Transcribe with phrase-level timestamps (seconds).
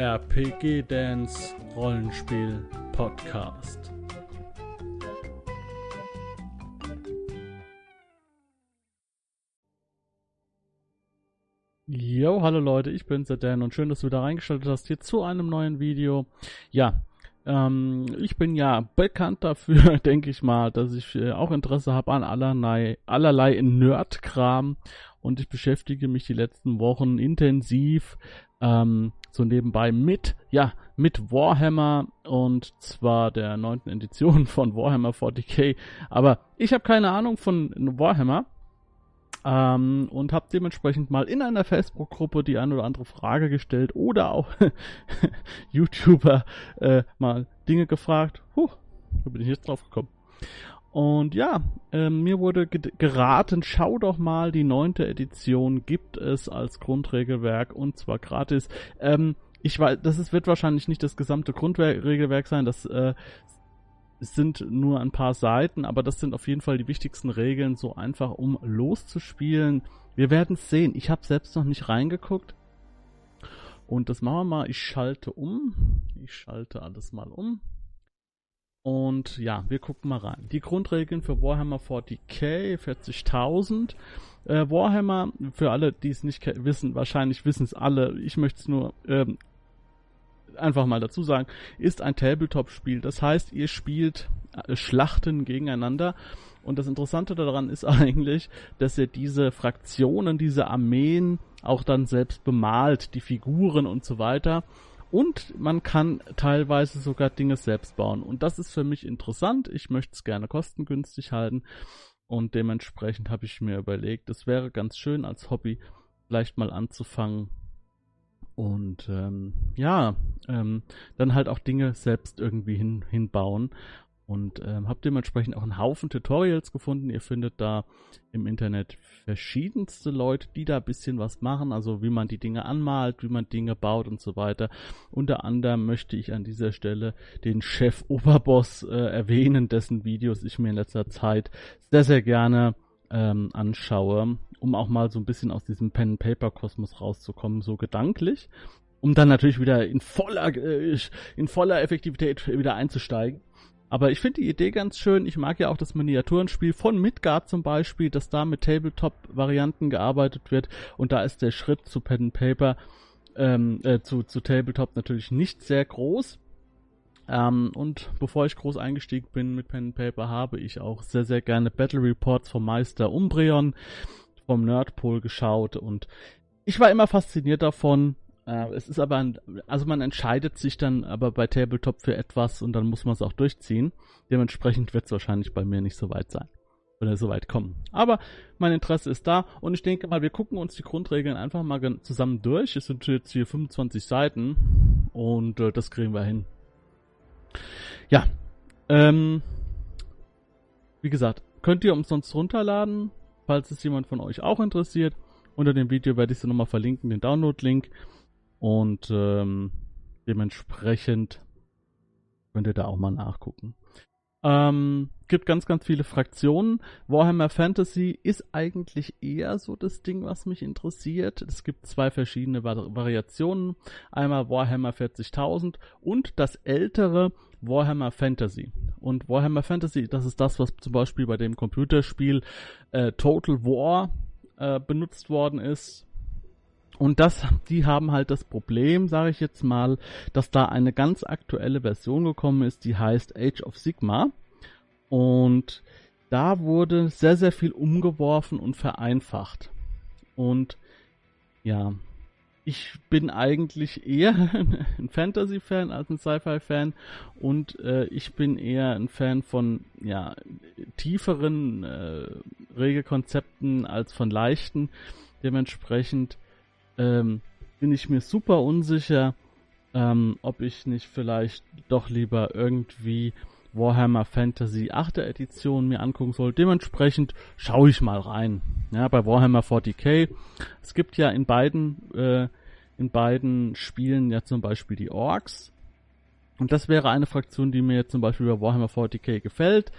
[0.00, 3.92] RPG Dance Rollenspiel Podcast.
[11.86, 15.00] Yo, hallo Leute, ich bin's, der Dan und schön, dass du wieder reingeschaltet hast hier
[15.00, 16.24] zu einem neuen Video.
[16.70, 17.02] Ja,
[17.44, 22.14] ähm, ich bin ja bekannt dafür, denke ich mal, dass ich äh, auch Interesse habe
[22.14, 24.78] an allerlei, allerlei Nerdkram
[25.20, 28.16] und ich beschäftige mich die letzten Wochen intensiv
[28.62, 35.76] ähm, so nebenbei mit, ja, mit Warhammer und zwar der neunten Edition von Warhammer 40k.
[36.08, 38.46] Aber ich habe keine Ahnung von Warhammer
[39.44, 44.30] ähm, und habe dementsprechend mal in einer Facebook-Gruppe die ein oder andere Frage gestellt oder
[44.32, 44.48] auch
[45.72, 46.44] YouTuber
[46.80, 48.42] äh, mal Dinge gefragt.
[48.54, 48.68] Puh,
[49.24, 50.08] da bin ich jetzt drauf gekommen.
[50.92, 51.62] Und ja,
[51.92, 57.96] äh, mir wurde geraten, schau doch mal, die neunte Edition gibt es als Grundregelwerk und
[57.96, 58.68] zwar gratis.
[58.98, 63.14] Ähm, ich weiß, das ist, wird wahrscheinlich nicht das gesamte Grundregelwerk sein, das äh,
[64.18, 67.94] sind nur ein paar Seiten, aber das sind auf jeden Fall die wichtigsten Regeln, so
[67.94, 69.82] einfach um loszuspielen.
[70.16, 70.92] Wir werden es sehen.
[70.94, 72.54] Ich habe selbst noch nicht reingeguckt.
[73.86, 74.70] Und das machen wir mal.
[74.70, 76.02] Ich schalte um.
[76.22, 77.60] Ich schalte alles mal um.
[78.82, 80.46] Und ja, wir gucken mal rein.
[80.50, 83.94] Die Grundregeln für Warhammer 40k, 40.000.
[84.46, 88.68] Äh, Warhammer, für alle, die es nicht wissen, wahrscheinlich wissen es alle, ich möchte es
[88.68, 89.36] nur ähm,
[90.56, 91.46] einfach mal dazu sagen,
[91.78, 93.02] ist ein Tabletop-Spiel.
[93.02, 94.30] Das heißt, ihr spielt
[94.66, 96.14] äh, Schlachten gegeneinander.
[96.62, 102.44] Und das Interessante daran ist eigentlich, dass ihr diese Fraktionen, diese Armeen auch dann selbst
[102.44, 104.64] bemalt, die Figuren und so weiter.
[105.10, 108.22] Und man kann teilweise sogar Dinge selbst bauen.
[108.22, 109.68] Und das ist für mich interessant.
[109.68, 111.62] Ich möchte es gerne kostengünstig halten.
[112.26, 115.80] Und dementsprechend habe ich mir überlegt, es wäre ganz schön als Hobby
[116.26, 117.50] vielleicht mal anzufangen.
[118.54, 120.14] Und ähm, ja,
[120.48, 120.82] ähm,
[121.16, 123.70] dann halt auch Dinge selbst irgendwie hin, hinbauen.
[124.30, 127.10] Und ähm, habe dementsprechend auch einen Haufen Tutorials gefunden.
[127.10, 127.84] Ihr findet da
[128.30, 132.64] im Internet verschiedenste Leute, die da ein bisschen was machen, also wie man die Dinge
[132.64, 134.70] anmalt, wie man Dinge baut und so weiter.
[135.10, 137.14] Unter anderem möchte ich an dieser Stelle
[137.44, 141.50] den Chef Oberboss äh, erwähnen, dessen Videos ich mir in letzter Zeit
[141.90, 142.76] sehr, sehr gerne
[143.10, 148.48] ähm, anschaue, um auch mal so ein bisschen aus diesem Pen-Paper-Kosmos rauszukommen, so gedanklich
[149.02, 150.94] um dann natürlich wieder in voller äh,
[151.34, 153.40] in voller Effektivität wieder einzusteigen.
[153.90, 155.26] Aber ich finde die Idee ganz schön.
[155.26, 160.50] Ich mag ja auch das Miniaturenspiel von Midgard zum Beispiel, dass da mit Tabletop-Varianten gearbeitet
[160.50, 160.68] wird.
[160.96, 162.76] Und da ist der Schritt zu Pen and Paper,
[163.36, 166.38] ähm, äh, zu, zu Tabletop natürlich nicht sehr groß.
[167.28, 171.24] Ähm, und bevor ich groß eingestiegen bin mit Pen and Paper, habe ich auch sehr,
[171.24, 173.74] sehr gerne Battle Reports vom Meister Umbreon
[174.46, 176.08] vom Nerdpol geschaut und
[176.64, 178.16] ich war immer fasziniert davon,
[178.72, 182.72] es ist aber, ein, also man entscheidet sich dann aber bei Tabletop für etwas und
[182.72, 183.92] dann muss man es auch durchziehen.
[184.30, 186.48] Dementsprechend wird es wahrscheinlich bei mir nicht so weit sein
[187.00, 187.76] oder so weit kommen.
[187.92, 188.18] Aber
[188.58, 192.00] mein Interesse ist da und ich denke mal, wir gucken uns die Grundregeln einfach mal
[192.02, 192.76] zusammen durch.
[192.76, 196.44] Es sind jetzt hier 25 Seiten und äh, das kriegen wir hin.
[198.08, 198.26] Ja,
[198.88, 199.42] ähm,
[201.00, 203.10] wie gesagt, könnt ihr umsonst runterladen,
[203.46, 205.14] falls es jemand von euch auch interessiert.
[205.56, 207.90] Unter dem Video werde ich sie nochmal verlinken, den Download-Link.
[208.60, 209.72] Und ähm,
[210.28, 211.40] dementsprechend
[212.52, 213.74] könnt ihr da auch mal nachgucken.
[214.42, 216.80] Ähm, gibt ganz, ganz viele Fraktionen.
[217.08, 221.42] Warhammer Fantasy ist eigentlich eher so das Ding, was mich interessiert.
[221.42, 223.76] Es gibt zwei verschiedene Vari Variationen.
[224.10, 228.72] Einmal Warhammer 40.000 und das ältere Warhammer Fantasy.
[228.98, 232.42] Und Warhammer Fantasy, das ist das, was zum Beispiel bei dem Computerspiel
[232.92, 234.10] äh, Total War
[234.56, 236.06] äh, benutzt worden ist.
[236.98, 239.98] Und das, die haben halt das Problem, sage ich jetzt mal,
[240.32, 244.30] dass da eine ganz aktuelle Version gekommen ist, die heißt Age of Sigma.
[245.08, 245.82] Und
[246.28, 249.70] da wurde sehr, sehr viel umgeworfen und vereinfacht.
[250.36, 250.76] Und
[251.64, 251.94] ja,
[252.64, 254.34] ich bin eigentlich eher
[254.98, 256.92] ein Fantasy-Fan als ein Sci-Fi-Fan
[257.40, 260.36] und äh, ich bin eher ein Fan von ja
[260.96, 262.26] tieferen äh,
[262.78, 264.90] Regelkonzepten als von leichten.
[265.42, 266.38] Dementsprechend
[266.98, 267.40] ähm,
[267.80, 269.34] bin ich mir super unsicher,
[269.94, 273.32] ähm, ob ich nicht vielleicht doch lieber irgendwie
[273.72, 275.18] Warhammer Fantasy 8.
[275.18, 276.52] Edition mir angucken soll.
[276.52, 278.62] Dementsprechend schaue ich mal rein.
[278.90, 280.28] Ja, bei Warhammer 40k.
[280.82, 282.48] Es gibt ja in beiden, äh,
[282.98, 285.72] in beiden Spielen ja zum Beispiel die Orks.
[286.58, 289.92] Und das wäre eine Fraktion, die mir zum Beispiel bei Warhammer 40k gefällt.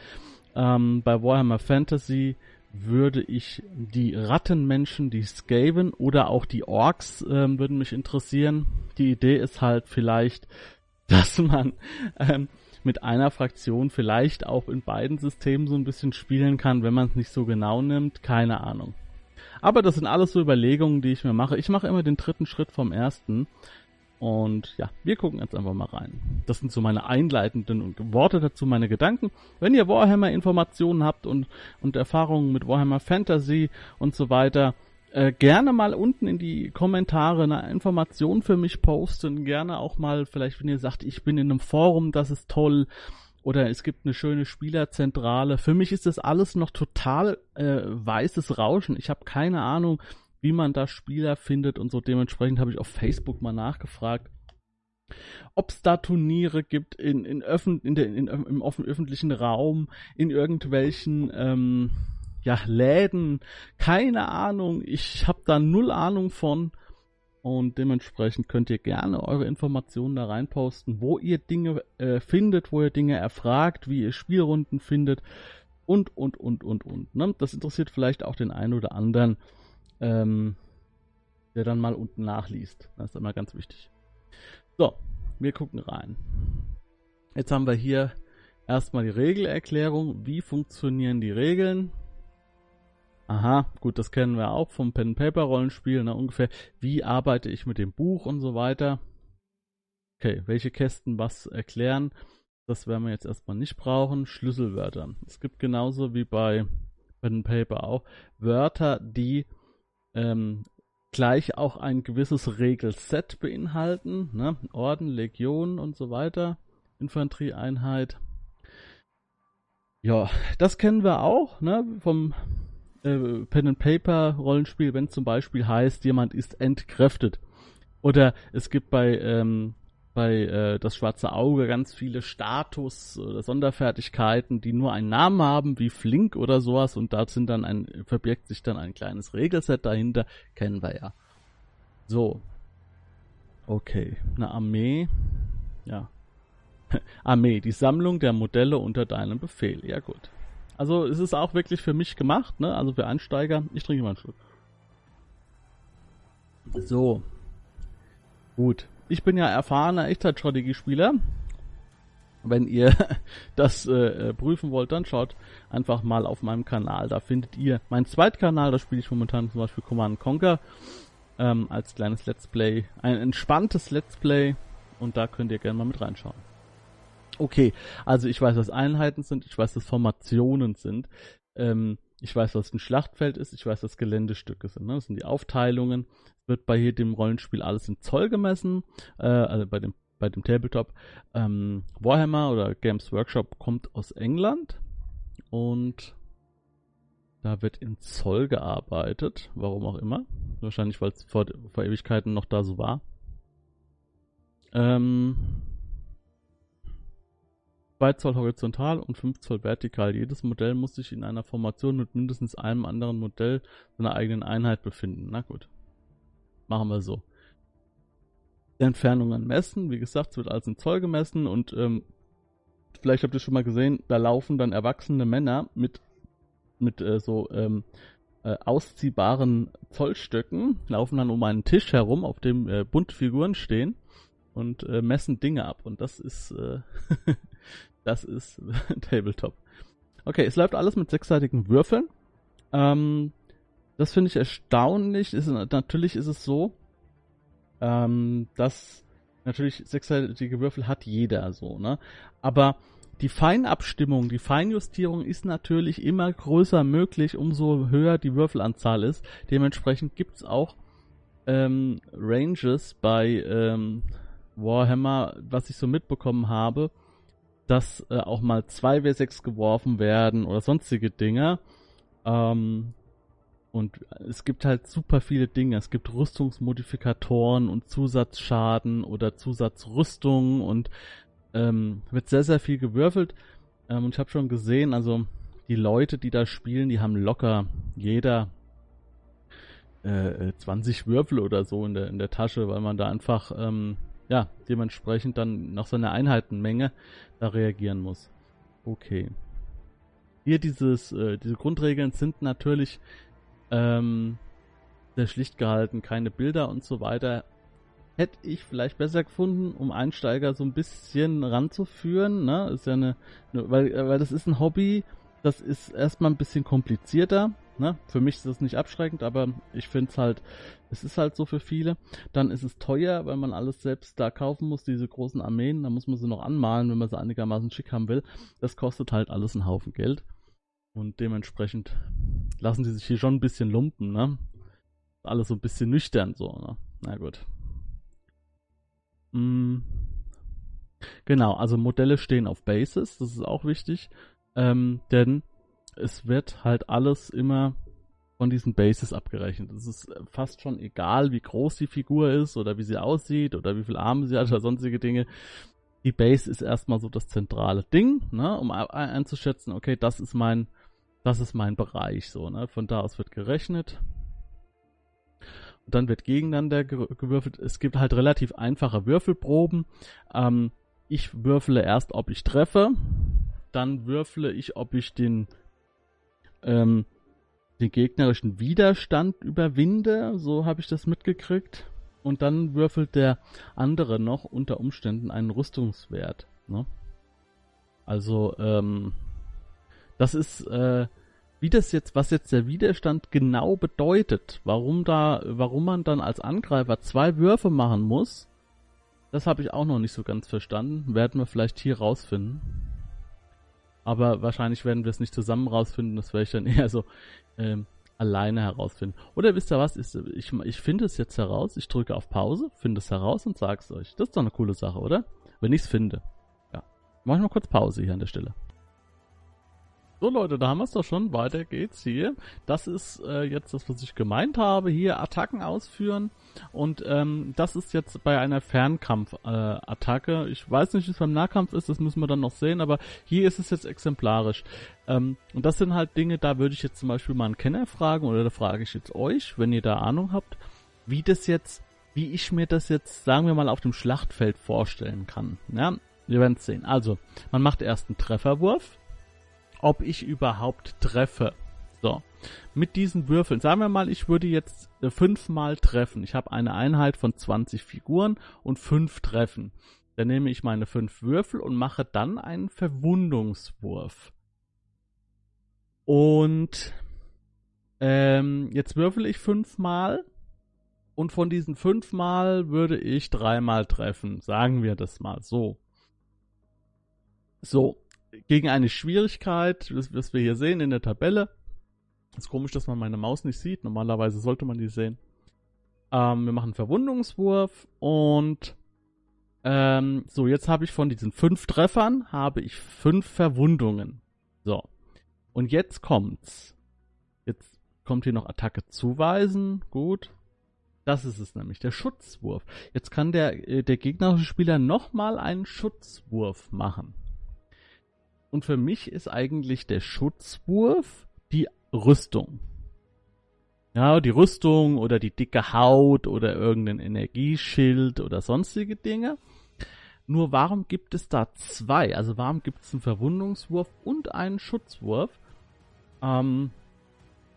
[0.53, 2.35] Ähm, bei Warhammer Fantasy
[2.73, 8.65] würde ich die Rattenmenschen, die Skaven oder auch die Orks ähm, würden mich interessieren.
[8.97, 10.47] die Idee ist halt vielleicht,
[11.07, 11.73] dass man
[12.17, 12.47] ähm,
[12.83, 17.07] mit einer Fraktion vielleicht auch in beiden Systemen so ein bisschen spielen kann, wenn man
[17.07, 18.23] es nicht so genau nimmt.
[18.23, 18.93] Keine Ahnung.
[19.61, 21.57] Aber das sind alles so Überlegungen, die ich mir mache.
[21.57, 23.47] Ich mache immer den dritten Schritt vom ersten.
[24.21, 26.43] Und ja, wir gucken jetzt einfach mal rein.
[26.45, 29.31] Das sind so meine einleitenden Worte dazu, meine Gedanken.
[29.59, 31.47] Wenn ihr Warhammer-Informationen habt und,
[31.81, 34.75] und Erfahrungen mit Warhammer Fantasy und so weiter,
[35.11, 39.43] äh, gerne mal unten in die Kommentare eine Information für mich posten.
[39.43, 42.85] Gerne auch mal, vielleicht wenn ihr sagt, ich bin in einem Forum, das ist toll.
[43.41, 45.57] Oder es gibt eine schöne Spielerzentrale.
[45.57, 48.95] Für mich ist das alles noch total äh, weißes Rauschen.
[48.99, 49.99] Ich habe keine Ahnung,
[50.41, 52.01] wie man da Spieler findet und so.
[52.01, 54.29] Dementsprechend habe ich auf Facebook mal nachgefragt
[55.55, 59.89] ob es da Turniere gibt in, in, öffn in, der, in im offen, öffentlichen Raum,
[60.15, 61.91] in irgendwelchen ähm,
[62.43, 63.39] ja, Läden,
[63.77, 64.81] keine Ahnung.
[64.85, 66.71] Ich habe da null Ahnung von.
[67.43, 72.83] Und dementsprechend könnt ihr gerne eure Informationen da reinposten, wo ihr Dinge äh, findet, wo
[72.83, 75.23] ihr Dinge erfragt, wie ihr Spielrunden findet
[75.87, 77.15] und, und, und, und, und.
[77.15, 77.33] Ne?
[77.39, 79.37] Das interessiert vielleicht auch den einen oder anderen,
[80.01, 80.55] ähm,
[81.55, 82.89] der dann mal unten nachliest.
[82.97, 83.89] Das ist immer ganz wichtig.
[84.77, 84.95] So,
[85.39, 86.17] wir gucken rein.
[87.35, 88.11] Jetzt haben wir hier
[88.67, 90.25] erstmal die Regelerklärung.
[90.25, 91.91] Wie funktionieren die Regeln?
[93.27, 96.49] Aha, gut, das kennen wir auch vom Pen-Paper-Rollenspiel, ne, ungefähr.
[96.81, 98.99] Wie arbeite ich mit dem Buch und so weiter.
[100.19, 102.11] Okay, welche Kästen was erklären,
[102.67, 104.25] das werden wir jetzt erstmal nicht brauchen.
[104.25, 105.15] Schlüsselwörter.
[105.25, 106.65] Es gibt genauso wie bei
[107.21, 108.03] Pen Paper auch
[108.37, 109.45] Wörter, die
[110.13, 110.65] ähm,
[111.11, 114.29] gleich auch ein gewisses Regelset beinhalten.
[114.33, 114.57] Ne?
[114.71, 116.57] Orden, Legion und so weiter.
[116.99, 118.17] Infanterieeinheit.
[120.01, 121.85] Ja, das kennen wir auch ne?
[121.99, 122.33] vom
[123.03, 127.39] äh, Pen and Paper Rollenspiel, wenn zum Beispiel heißt, jemand ist entkräftet.
[128.01, 129.75] Oder es gibt bei ähm,
[130.13, 135.79] bei äh, das schwarze Auge ganz viele Status oder Sonderfertigkeiten, die nur einen Namen haben,
[135.79, 139.85] wie Flink oder sowas, und da sind dann ein, verbirgt sich dann ein kleines Regelset
[139.85, 140.25] dahinter,
[140.55, 141.13] kennen wir ja.
[142.07, 142.41] So.
[143.67, 144.17] Okay.
[144.35, 145.07] Eine Armee.
[145.85, 146.09] Ja.
[147.23, 149.85] Armee, die Sammlung der Modelle unter deinem Befehl.
[149.85, 150.29] Ja gut.
[150.77, 152.75] Also es ist auch wirklich für mich gemacht, ne?
[152.75, 153.63] Also für Einsteiger.
[153.73, 154.35] Ich trinke mal einen Schluck.
[156.73, 157.21] So.
[158.55, 158.87] Gut.
[159.11, 161.15] Ich bin ja erfahrener Echtzeitstrategiespieler.
[162.43, 162.95] Wenn ihr
[163.57, 165.35] das äh, äh, prüfen wollt, dann schaut
[165.69, 167.09] einfach mal auf meinem Kanal.
[167.09, 168.71] Da findet ihr meinen Zweitkanal.
[168.71, 170.61] Da spiele ich momentan zum Beispiel Command Conquer
[171.37, 172.85] ähm, als kleines Let's Play.
[173.01, 174.55] Ein entspanntes Let's Play.
[175.01, 176.37] Und da könnt ihr gerne mal mit reinschauen.
[177.37, 177.73] Okay,
[178.05, 181.09] also ich weiß, was Einheiten sind, ich weiß, was Formationen sind,
[181.55, 184.85] ähm, ich weiß, was ein Schlachtfeld ist, ich weiß, was Geländestücke sind.
[184.85, 184.95] Ne?
[184.95, 186.05] Das sind die Aufteilungen.
[186.51, 188.83] Wird bei jedem Rollenspiel alles in Zoll gemessen,
[189.17, 190.93] äh, also bei dem bei dem Tabletop.
[191.33, 194.79] Ähm, Warhammer oder Games Workshop kommt aus England
[195.49, 196.13] und
[197.41, 200.25] da wird in Zoll gearbeitet, warum auch immer.
[200.59, 202.99] Wahrscheinlich, weil es vor, vor Ewigkeiten noch da so war.
[204.73, 205.37] Ähm,
[207.97, 210.15] 2 Zoll horizontal und 5 Zoll vertikal.
[210.15, 213.61] Jedes Modell muss sich in einer Formation mit mindestens einem anderen Modell
[213.97, 215.29] seiner eigenen Einheit befinden.
[215.31, 215.69] Na gut.
[216.71, 217.21] Machen wir so.
[218.79, 219.91] Entfernungen messen.
[219.91, 222.03] Wie gesagt, es wird alles in Zoll gemessen und ähm,
[223.01, 225.99] vielleicht habt ihr schon mal gesehen, da laufen dann erwachsene Männer mit,
[226.79, 227.83] mit äh, so ähm,
[228.43, 233.95] äh, ausziehbaren Zollstöcken, laufen dann um einen Tisch herum, auf dem äh, bunte Figuren stehen
[234.53, 235.81] und äh, messen Dinge ab.
[235.83, 236.79] Und das ist äh,
[238.03, 238.61] Das ist
[239.01, 239.53] Tabletop.
[240.25, 242.07] Okay, es läuft alles mit sechsseitigen Würfeln.
[242.73, 243.33] Ähm,
[244.01, 245.33] das finde ich erstaunlich.
[245.35, 246.73] Ist, natürlich ist es so,
[247.79, 249.05] ähm, dass
[249.45, 251.99] natürlich sechsseitige Würfel hat jeder so, ne?
[252.41, 252.77] Aber
[253.21, 259.23] die Feinabstimmung, die Feinjustierung ist natürlich immer größer möglich, umso höher die Würfelanzahl ist.
[259.51, 260.75] Dementsprechend gibt's auch
[261.45, 264.01] ähm, Ranges bei ähm,
[264.55, 266.89] Warhammer, was ich so mitbekommen habe,
[267.67, 271.59] dass äh, auch mal 2W6 geworfen werden oder sonstige Dinge.
[272.25, 272.95] Ähm,
[273.71, 275.77] und es gibt halt super viele Dinge.
[275.77, 280.89] Es gibt Rüstungsmodifikatoren und Zusatzschaden oder Zusatzrüstungen und
[281.53, 283.33] ähm, wird sehr, sehr viel gewürfelt.
[283.89, 285.25] Ähm, und ich habe schon gesehen, also
[285.69, 288.49] die Leute, die da spielen, die haben locker jeder
[290.03, 293.95] äh, 20 Würfel oder so in der, in der Tasche, weil man da einfach ähm,
[294.27, 296.91] ja, dementsprechend dann nach seiner Einheitenmenge
[297.39, 298.29] da reagieren muss.
[298.83, 299.29] Okay.
[300.43, 302.99] Hier dieses, äh, diese Grundregeln sind natürlich
[303.71, 304.37] ähm,
[305.15, 307.45] sehr schlicht gehalten, keine Bilder und so weiter.
[308.17, 312.45] hätte ich vielleicht besser gefunden, um Einsteiger so ein bisschen ranzuführen.
[312.45, 312.69] Ne?
[312.73, 313.15] Ist ja eine,
[313.53, 315.03] eine weil, weil das ist ein Hobby,
[315.43, 317.51] das ist erstmal ein bisschen komplizierter.
[317.77, 317.97] Ne?
[318.07, 320.43] Für mich ist das nicht abschreckend, aber ich finde es halt,
[320.91, 321.97] es ist halt so für viele.
[322.31, 325.81] Dann ist es teuer, weil man alles selbst da kaufen muss, diese großen Armeen.
[325.81, 328.23] Da muss man sie noch anmalen, wenn man sie einigermaßen schick haben will.
[328.59, 330.23] Das kostet halt alles einen Haufen Geld.
[330.93, 331.95] Und dementsprechend
[332.59, 334.37] lassen sie sich hier schon ein bisschen lumpen, ne?
[335.23, 336.77] Alles so ein bisschen nüchtern so, ne?
[337.01, 337.45] Na gut.
[339.31, 339.79] Mm.
[341.25, 344.09] Genau, also Modelle stehen auf Basis, das ist auch wichtig,
[344.55, 345.41] ähm, denn
[345.95, 347.75] es wird halt alles immer
[348.37, 349.71] von diesen Bases abgerechnet.
[349.71, 353.77] Es ist fast schon egal, wie groß die Figur ist oder wie sie aussieht oder
[353.77, 355.27] wie viele Arme sie hat oder sonstige Dinge.
[356.03, 360.67] Die Base ist erstmal so das zentrale Ding, ne, um einzuschätzen, okay, das ist mein,
[361.23, 362.67] das ist mein Bereich, so, ne.
[362.67, 364.01] Von da aus wird gerechnet.
[365.85, 367.59] Und dann wird gegeneinander gewürfelt.
[367.59, 369.85] Es gibt halt relativ einfache Würfelproben.
[370.33, 370.71] Ähm,
[371.07, 372.91] ich würfele erst, ob ich treffe.
[373.71, 375.47] Dann würfele ich, ob ich den
[376.63, 377.05] ähm,
[377.81, 381.87] den gegnerischen Widerstand überwinde, so habe ich das mitgekriegt.
[382.23, 383.39] Und dann würfelt der
[383.75, 386.47] andere noch unter Umständen einen Rüstungswert.
[386.67, 386.85] Ne?
[388.05, 389.13] Also, ähm,
[390.21, 391.07] das ist, äh,
[391.61, 396.39] wie das jetzt, was jetzt der Widerstand genau bedeutet, warum da, warum man dann als
[396.39, 398.47] Angreifer zwei Würfe machen muss,
[399.31, 401.15] das habe ich auch noch nicht so ganz verstanden.
[401.15, 402.61] Werden wir vielleicht hier rausfinden.
[404.03, 406.15] Aber wahrscheinlich werden wir es nicht zusammen rausfinden.
[406.17, 407.03] Das werde ich dann eher so
[407.57, 407.87] ähm,
[408.19, 409.17] alleine herausfinden.
[409.33, 409.97] Oder wisst ihr was?
[410.35, 411.77] Ich, ich finde es jetzt heraus.
[411.77, 414.13] Ich drücke auf Pause, finde es heraus und sage es euch.
[414.17, 415.25] Das ist doch eine coole Sache, oder?
[415.61, 416.21] Wenn ich es finde.
[416.71, 416.83] Ja.
[417.23, 418.53] Mach ich mal kurz Pause hier an der Stelle.
[420.21, 421.33] So Leute, da haben wir es doch schon.
[421.33, 422.35] Weiter geht's hier.
[422.67, 424.91] Das ist äh, jetzt das, was ich gemeint habe.
[424.91, 426.29] Hier Attacken ausführen.
[426.71, 430.43] Und ähm, das ist jetzt bei einer Fernkampf-Attacke.
[430.43, 432.81] Äh, ich weiß nicht, wie es beim Nahkampf ist, das müssen wir dann noch sehen,
[432.81, 434.63] aber hier ist es jetzt exemplarisch.
[435.07, 437.87] Ähm, und das sind halt Dinge, da würde ich jetzt zum Beispiel mal einen Kenner
[437.87, 440.55] fragen, oder da frage ich jetzt euch, wenn ihr da Ahnung habt,
[441.07, 441.81] wie das jetzt,
[442.13, 445.57] wie ich mir das jetzt, sagen wir mal, auf dem Schlachtfeld vorstellen kann.
[445.73, 445.95] Ja,
[446.27, 446.85] wir werden es sehen.
[446.85, 447.17] Also,
[447.51, 448.99] man macht erst einen Trefferwurf
[449.81, 451.53] ob ich überhaupt treffe.
[452.01, 452.23] So,
[452.73, 456.23] mit diesen Würfeln, sagen wir mal, ich würde jetzt äh, fünfmal treffen.
[456.23, 459.71] Ich habe eine Einheit von 20 Figuren und fünf Treffen.
[460.15, 464.33] Dann nehme ich meine fünf Würfel und mache dann einen Verwundungswurf.
[466.05, 466.93] Und
[467.99, 470.25] ähm, jetzt würfel ich fünfmal
[471.13, 474.41] und von diesen fünfmal würde ich dreimal treffen.
[474.41, 475.77] Sagen wir das mal so.
[477.61, 478.00] So,
[478.47, 481.49] gegen eine Schwierigkeit, was, was wir hier sehen in der Tabelle.
[482.37, 483.83] Ist komisch, dass man meine Maus nicht sieht.
[483.83, 485.17] Normalerweise sollte man die sehen.
[486.11, 488.75] Ähm, wir machen Verwundungswurf und
[489.63, 494.21] ähm, so, jetzt habe ich von diesen fünf Treffern habe ich fünf Verwundungen.
[494.63, 494.83] So.
[495.53, 496.75] Und jetzt kommt's.
[497.45, 499.83] Jetzt kommt hier noch Attacke zuweisen.
[499.91, 500.31] Gut.
[501.03, 502.63] Das ist es nämlich, der Schutzwurf.
[502.93, 507.15] Jetzt kann der, äh, der gegnerische Spieler nochmal einen Schutzwurf machen.
[508.51, 512.59] Und für mich ist eigentlich der Schutzwurf die Rüstung.
[513.93, 519.37] Ja, die Rüstung oder die dicke Haut oder irgendein Energieschild oder sonstige Dinge.
[520.27, 522.15] Nur warum gibt es da zwei?
[522.15, 525.31] Also warum gibt es einen Verwundungswurf und einen Schutzwurf?
[526.21, 526.71] Ähm,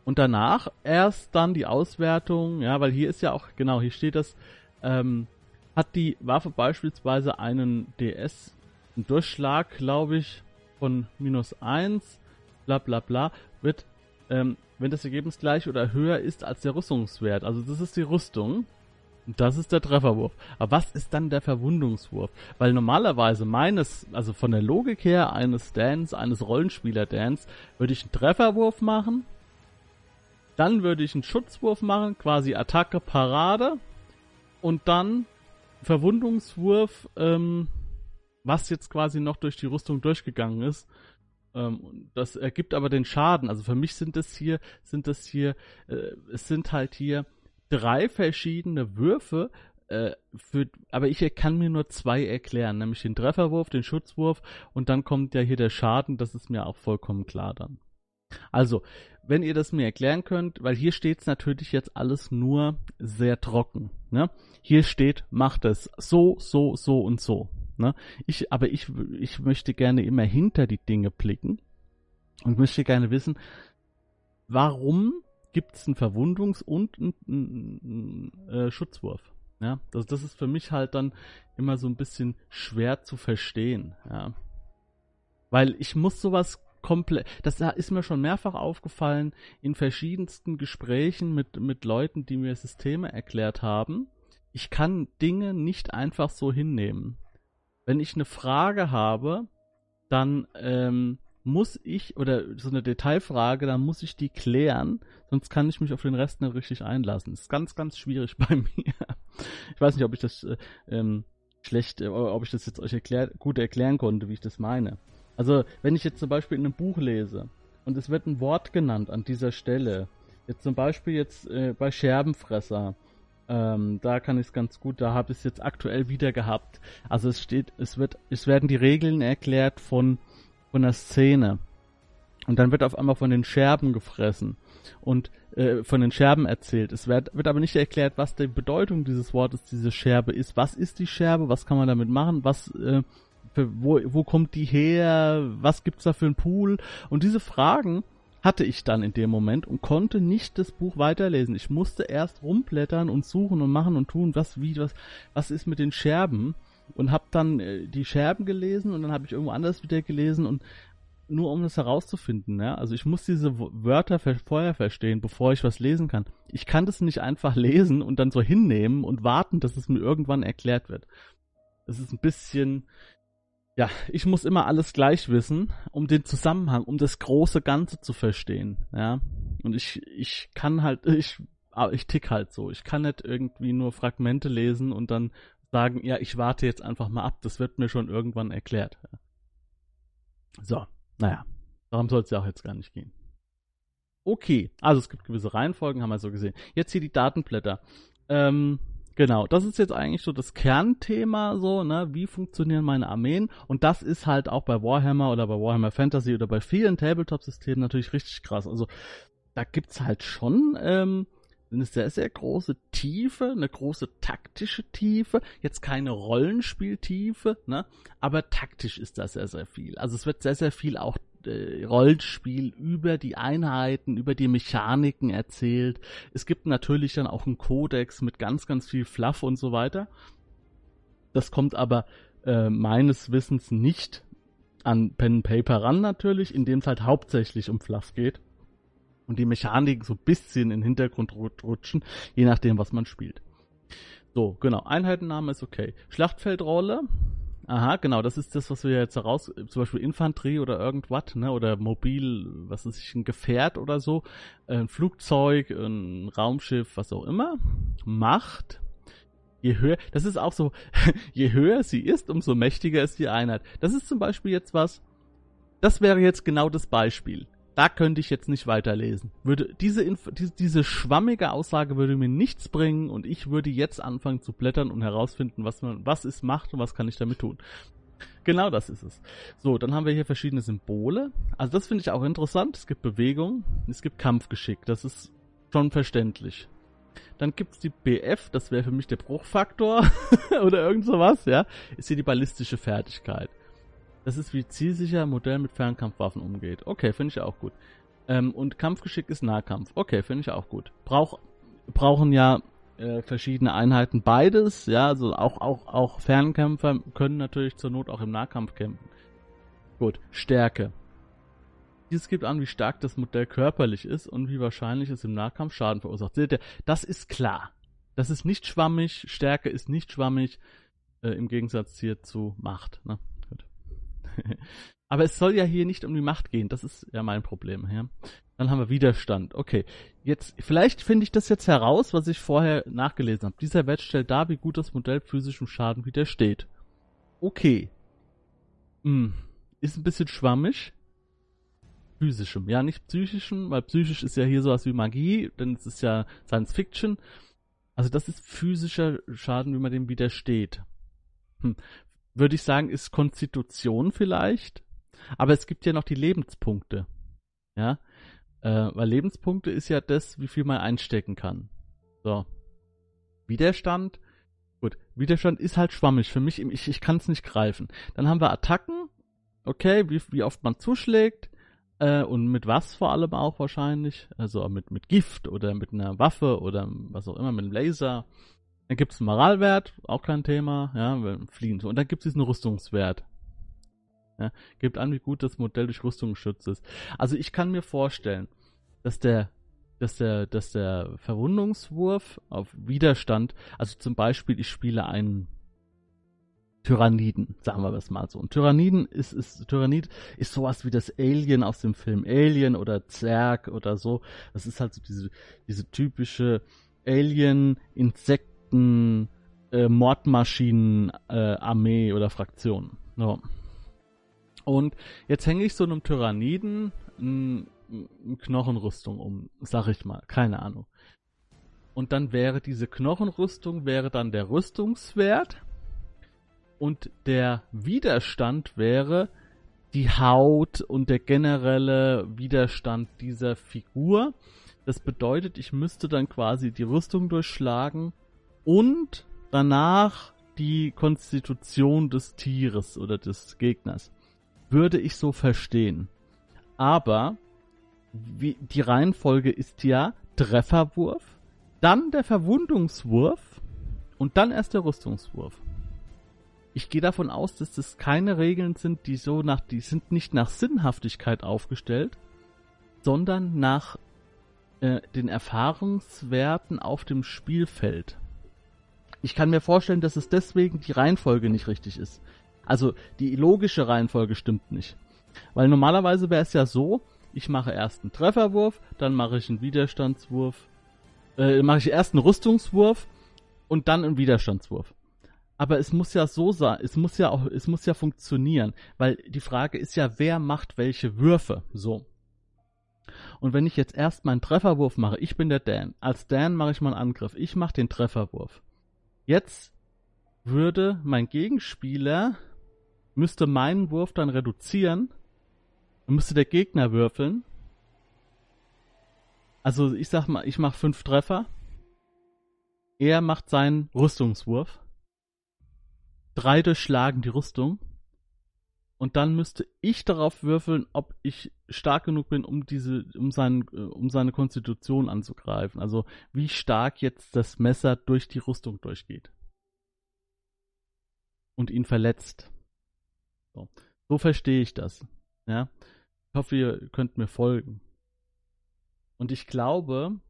[0.04, 4.14] und danach erst dann die Auswertung, ja, weil hier ist ja auch, genau, hier steht
[4.14, 4.36] das,
[4.82, 5.26] ähm,
[5.74, 8.54] hat die Waffe beispielsweise einen DS,
[8.96, 10.43] einen Durchschlag, glaube ich,
[10.84, 12.20] von minus 1,
[12.66, 13.86] bla bla bla, wird,
[14.28, 17.42] ähm, wenn das Ergebnis gleich oder höher ist als der Rüstungswert.
[17.42, 18.66] Also das ist die Rüstung.
[19.26, 20.36] Und das ist der Trefferwurf.
[20.58, 22.30] Aber was ist dann der Verwundungswurf?
[22.58, 27.48] Weil normalerweise meines, also von der Logik her eines Dance, eines Rollenspieler-Dance,
[27.78, 29.24] würde ich einen Trefferwurf machen.
[30.56, 33.78] Dann würde ich einen Schutzwurf machen, quasi Attacke, Parade.
[34.60, 35.24] Und dann
[35.82, 37.68] Verwundungswurf, ähm,
[38.44, 40.88] was jetzt quasi noch durch die Rüstung durchgegangen ist.
[41.54, 43.48] Ähm, das ergibt aber den Schaden.
[43.48, 45.56] Also für mich sind das hier, sind das hier,
[45.88, 47.26] äh, es sind halt hier
[47.70, 49.50] drei verschiedene Würfe,
[49.88, 54.88] äh, für, aber ich kann mir nur zwei erklären, nämlich den Trefferwurf, den Schutzwurf und
[54.88, 57.78] dann kommt ja hier der Schaden, das ist mir auch vollkommen klar dann.
[58.50, 58.82] Also,
[59.26, 63.40] wenn ihr das mir erklären könnt, weil hier steht es natürlich jetzt alles nur sehr
[63.40, 63.90] trocken.
[64.10, 64.30] Ne?
[64.60, 67.48] Hier steht, macht es so, so, so und so.
[67.76, 67.94] Ne?
[68.26, 68.88] Ich, aber ich,
[69.18, 71.60] ich möchte gerne immer hinter die Dinge blicken
[72.44, 73.38] und möchte gerne wissen,
[74.48, 75.14] warum
[75.52, 79.22] gibt es einen Verwundungs- und einen, einen, einen äh, Schutzwurf?
[79.60, 81.12] Ja, das, das ist für mich halt dann
[81.56, 83.94] immer so ein bisschen schwer zu verstehen.
[84.08, 84.34] Ja,
[85.50, 91.58] weil ich muss sowas komplett, das ist mir schon mehrfach aufgefallen in verschiedensten Gesprächen mit,
[91.58, 94.08] mit Leuten, die mir Systeme erklärt haben.
[94.52, 97.16] Ich kann Dinge nicht einfach so hinnehmen.
[97.86, 99.46] Wenn ich eine Frage habe,
[100.08, 105.68] dann ähm, muss ich, oder so eine Detailfrage, dann muss ich die klären, sonst kann
[105.68, 107.32] ich mich auf den Rest nicht richtig einlassen.
[107.32, 108.94] Das ist ganz, ganz schwierig bei mir.
[109.74, 110.56] Ich weiß nicht, ob ich das äh,
[110.88, 111.24] ähm,
[111.60, 114.98] schlecht, äh, ob ich das jetzt euch erklär, gut erklären konnte, wie ich das meine.
[115.36, 117.50] Also, wenn ich jetzt zum Beispiel in einem Buch lese
[117.84, 120.08] und es wird ein Wort genannt an dieser Stelle,
[120.46, 122.94] jetzt zum Beispiel jetzt äh, bei Scherbenfresser,
[123.48, 126.80] ähm, da kann ich es ganz gut, da habe ich es jetzt aktuell wieder gehabt.
[127.08, 130.18] Also es steht, es wird, es werden die Regeln erklärt von,
[130.70, 131.58] von der Szene.
[132.46, 134.56] Und dann wird auf einmal von den Scherben gefressen
[135.00, 136.92] und äh, von den Scherben erzählt.
[136.92, 140.56] Es wird, wird aber nicht erklärt, was die Bedeutung dieses Wortes, diese Scherbe ist.
[140.56, 141.48] Was ist die Scherbe?
[141.48, 142.44] Was kann man damit machen?
[142.44, 143.02] Was äh,
[143.54, 145.42] für, wo, wo kommt die her?
[145.60, 146.76] Was gibt's da für einen Pool?
[147.08, 148.04] Und diese Fragen
[148.44, 151.54] hatte ich dann in dem Moment und konnte nicht das Buch weiterlesen.
[151.54, 154.92] Ich musste erst rumblättern und suchen und machen und tun, was wie was
[155.32, 156.54] was ist mit den Scherben
[156.94, 160.44] und habe dann äh, die Scherben gelesen und dann habe ich irgendwo anders wieder gelesen
[160.44, 160.62] und
[161.26, 162.74] nur um das herauszufinden, ja.
[162.74, 166.26] Also ich muss diese Wörter vorher verstehen, bevor ich was lesen kann.
[166.52, 170.00] Ich kann das nicht einfach lesen und dann so hinnehmen und warten, dass es mir
[170.00, 171.06] irgendwann erklärt wird.
[171.86, 172.84] Das ist ein bisschen,
[173.76, 178.12] ja, ich muss immer alles gleich wissen, um den Zusammenhang, um das große Ganze zu
[178.12, 179.20] verstehen, ja.
[179.62, 181.38] Und ich, ich kann halt, ich,
[181.92, 182.70] ich tick halt so.
[182.70, 185.32] Ich kann nicht irgendwie nur Fragmente lesen und dann
[185.72, 188.96] sagen, ja, ich warte jetzt einfach mal ab, das wird mir schon irgendwann erklärt.
[190.62, 190.86] So,
[191.18, 191.44] naja,
[191.90, 193.12] darum soll es ja auch jetzt gar nicht gehen.
[194.24, 196.54] Okay, also es gibt gewisse Reihenfolgen, haben wir so gesehen.
[196.74, 197.80] Jetzt hier die Datenblätter.
[198.28, 198.78] Ähm,
[199.16, 203.48] Genau, das ist jetzt eigentlich so das Kernthema, so, ne, wie funktionieren meine Armeen?
[203.68, 207.80] Und das ist halt auch bei Warhammer oder bei Warhammer Fantasy oder bei vielen Tabletop-Systemen
[207.80, 208.66] natürlich richtig krass.
[208.66, 208.88] Also,
[209.54, 211.28] da gibt's halt schon ähm,
[211.70, 217.86] eine sehr, sehr große Tiefe, eine große taktische Tiefe, jetzt keine Rollenspieltiefe, ne,
[218.20, 219.96] aber taktisch ist da sehr, sehr viel.
[219.96, 225.30] Also es wird sehr, sehr viel auch äh, Rollenspiel über die Einheiten, über die Mechaniken
[225.30, 226.00] erzählt.
[226.32, 230.08] Es gibt natürlich dann auch einen Kodex mit ganz, ganz viel Fluff und so weiter.
[231.32, 232.06] Das kommt aber
[232.44, 234.22] äh, meines Wissens nicht
[234.84, 238.40] an Pen and Paper ran natürlich, indem es halt hauptsächlich um Fluff geht
[239.26, 242.04] und die Mechaniken so ein bisschen in den Hintergrund rutschen,
[242.34, 243.40] je nachdem, was man spielt.
[244.34, 245.94] So, genau, Einheitenname ist okay.
[246.08, 247.02] Schlachtfeldrolle
[247.66, 251.50] Aha, genau, das ist das, was wir jetzt heraus, zum Beispiel Infanterie oder irgendwas, ne,
[251.50, 254.22] oder mobil, was ist ich, ein Gefährt oder so,
[254.66, 257.56] ein Flugzeug, ein Raumschiff, was auch immer,
[258.04, 258.80] macht,
[259.62, 260.72] je höher, das ist auch so,
[261.32, 263.62] je höher sie ist, umso mächtiger ist die Einheit.
[263.80, 265.00] Das ist zum Beispiel jetzt was,
[265.80, 269.32] das wäre jetzt genau das Beispiel da könnte ich jetzt nicht weiterlesen.
[269.42, 274.02] Würde diese, Inf diese, diese schwammige Aussage würde mir nichts bringen und ich würde jetzt
[274.02, 277.40] anfangen zu blättern und herausfinden, was man, was ist Macht und was kann ich damit
[277.40, 277.58] tun.
[278.44, 279.20] Genau das ist es.
[279.58, 281.32] So, dann haben wir hier verschiedene Symbole.
[281.58, 282.76] Also das finde ich auch interessant.
[282.76, 284.84] Es gibt Bewegung, es gibt Kampfgeschick.
[284.84, 285.32] Das ist
[285.72, 286.68] schon verständlich.
[287.38, 290.08] Dann gibt's die BF, das wäre für mich der Bruchfaktor
[290.62, 291.66] oder irgend sowas, ja.
[291.96, 293.50] Ist hier die ballistische Fertigkeit.
[294.24, 296.86] Das ist wie zielsicher Modell mit Fernkampfwaffen umgeht.
[296.86, 297.72] Okay, finde ich auch gut.
[298.26, 299.90] Ähm, und Kampfgeschick ist Nahkampf.
[299.94, 300.92] Okay, finde ich auch gut.
[301.04, 301.38] Brauch,
[301.92, 302.62] brauchen ja
[302.96, 304.86] äh, verschiedene Einheiten beides.
[304.86, 309.08] Ja, also auch, auch, auch Fernkämpfer können natürlich zur Not auch im Nahkampf kämpfen.
[309.98, 310.92] Gut, Stärke.
[312.10, 315.74] Dieses gibt an, wie stark das Modell körperlich ist und wie wahrscheinlich es im Nahkampf
[315.74, 316.34] Schaden verursacht.
[316.34, 317.72] Seht ihr, das ist klar.
[318.16, 319.24] Das ist nicht schwammig.
[319.28, 320.58] Stärke ist nicht schwammig.
[321.22, 323.00] Äh, Im Gegensatz hier zu Macht.
[323.04, 323.18] Ne?
[325.08, 326.68] Aber es soll ja hier nicht um die Macht gehen.
[326.68, 327.88] Das ist ja mein Problem.
[327.92, 328.08] Ja?
[328.56, 329.54] Dann haben wir Widerstand.
[329.54, 329.84] Okay,
[330.22, 333.56] jetzt vielleicht finde ich das jetzt heraus, was ich vorher nachgelesen habe.
[333.60, 336.66] Dieser Wert stellt dar, wie gut das Modell physischem Schaden widersteht.
[337.40, 337.90] Okay.
[339.02, 339.34] Hm.
[339.80, 340.92] Ist ein bisschen schwammig.
[342.18, 346.00] Physischem, ja, nicht psychischem, weil psychisch ist ja hier sowas wie Magie, denn es ist
[346.00, 347.18] ja Science Fiction.
[347.96, 350.80] Also das ist physischer Schaden, wie man dem widersteht.
[351.60, 351.76] Hm
[352.34, 354.82] würde ich sagen, ist Konstitution vielleicht.
[355.38, 357.06] Aber es gibt ja noch die Lebenspunkte.
[357.76, 357.98] Ja.
[358.60, 361.68] Äh, weil Lebenspunkte ist ja das, wie viel man einstecken kann.
[362.22, 362.46] So.
[363.46, 364.18] Widerstand.
[364.80, 366.30] Gut, Widerstand ist halt schwammig.
[366.30, 367.88] Für mich, ich, ich kann es nicht greifen.
[368.14, 369.08] Dann haben wir Attacken.
[369.64, 371.50] Okay, wie, wie oft man zuschlägt.
[371.98, 374.28] Äh, und mit was vor allem auch wahrscheinlich.
[374.36, 378.26] Also mit, mit Gift oder mit einer Waffe oder was auch immer, mit einem Laser.
[378.88, 381.88] Dann gibt es einen Moralwert, auch kein Thema, ja, fliehen so.
[381.88, 383.24] Und dann gibt es diesen Rüstungswert.
[384.38, 386.84] Ja, gibt an, wie gut das Modell durch Rüstung geschützt ist.
[387.18, 388.48] Also ich kann mir vorstellen,
[389.02, 389.48] dass der,
[390.00, 395.46] dass der, dass der Verwundungswurf auf Widerstand, also zum Beispiel, ich spiele einen
[396.82, 398.38] Tyranniden, sagen wir das mal so.
[398.38, 403.06] Und Tyranniden ist, ist, Tyrannid ist sowas wie das Alien aus dem Film Alien oder
[403.06, 404.20] Zerg oder so.
[404.52, 405.30] Das ist halt so diese,
[405.66, 406.60] diese typische
[407.06, 407.78] Alien,
[408.70, 409.28] Insekten,
[409.72, 412.96] äh, Mordmaschinen, äh, oder Fraktion.
[413.16, 413.40] So.
[414.64, 414.94] Und
[415.28, 417.66] jetzt hänge ich so einem Tyranniden eine
[418.38, 420.86] Knochenrüstung um, sag ich mal, keine Ahnung.
[421.92, 425.62] Und dann wäre diese Knochenrüstung, wäre dann der Rüstungswert
[426.78, 429.28] und der Widerstand wäre
[429.92, 434.34] die Haut und der generelle Widerstand dieser Figur.
[434.86, 438.12] Das bedeutet, ich müsste dann quasi die Rüstung durchschlagen
[438.64, 444.10] und danach die Konstitution des Tieres oder des Gegners
[444.70, 446.08] würde ich so verstehen.
[446.76, 447.36] Aber
[448.12, 451.22] wie, die Reihenfolge ist ja Trefferwurf,
[451.80, 453.60] dann der Verwundungswurf
[454.18, 455.60] und dann erst der Rüstungswurf.
[456.72, 460.34] Ich gehe davon aus, dass das keine Regeln sind, die so nach, die sind nicht
[460.34, 462.18] nach Sinnhaftigkeit aufgestellt,
[463.02, 463.96] sondern nach
[464.80, 468.18] äh, den Erfahrungswerten auf dem Spielfeld.
[469.24, 472.20] Ich kann mir vorstellen, dass es deswegen die Reihenfolge nicht richtig ist.
[472.66, 474.98] Also die logische Reihenfolge stimmt nicht.
[475.54, 477.00] Weil normalerweise wäre es ja so,
[477.32, 480.68] ich mache erst einen Trefferwurf, dann mache ich einen Widerstandswurf,
[481.38, 483.06] äh, mache ich erst einen Rüstungswurf
[483.66, 484.92] und dann einen Widerstandswurf.
[485.56, 489.16] Aber es muss ja so sein, es muss ja auch, es muss ja funktionieren, weil
[489.26, 492.04] die Frage ist ja, wer macht welche Würfe, so.
[493.40, 496.72] Und wenn ich jetzt erst meinen Trefferwurf mache, ich bin der Dan, als Dan mache
[496.72, 498.60] ich meinen Angriff, ich mache den Trefferwurf.
[499.26, 499.72] Jetzt
[500.44, 502.36] würde mein Gegenspieler
[503.14, 505.10] müsste meinen Wurf dann reduzieren
[506.06, 507.44] und müsste der Gegner würfeln.
[509.62, 511.46] Also ich sag mal, ich mache fünf Treffer.
[512.98, 514.78] Er macht seinen Rüstungswurf.
[516.34, 517.78] Drei durchschlagen die Rüstung.
[518.96, 523.62] Und dann müsste ich darauf würfeln, ob ich stark genug bin, um diese, um seinen,
[523.68, 525.80] um seine Konstitution anzugreifen.
[525.80, 529.32] Also wie stark jetzt das Messer durch die Rüstung durchgeht.
[531.56, 532.50] Und ihn verletzt.
[533.54, 533.68] So,
[534.08, 535.06] so verstehe ich das.
[535.46, 535.68] Ja.
[536.28, 537.80] Ich hoffe, ihr könnt mir folgen.
[539.18, 540.20] Und ich glaube,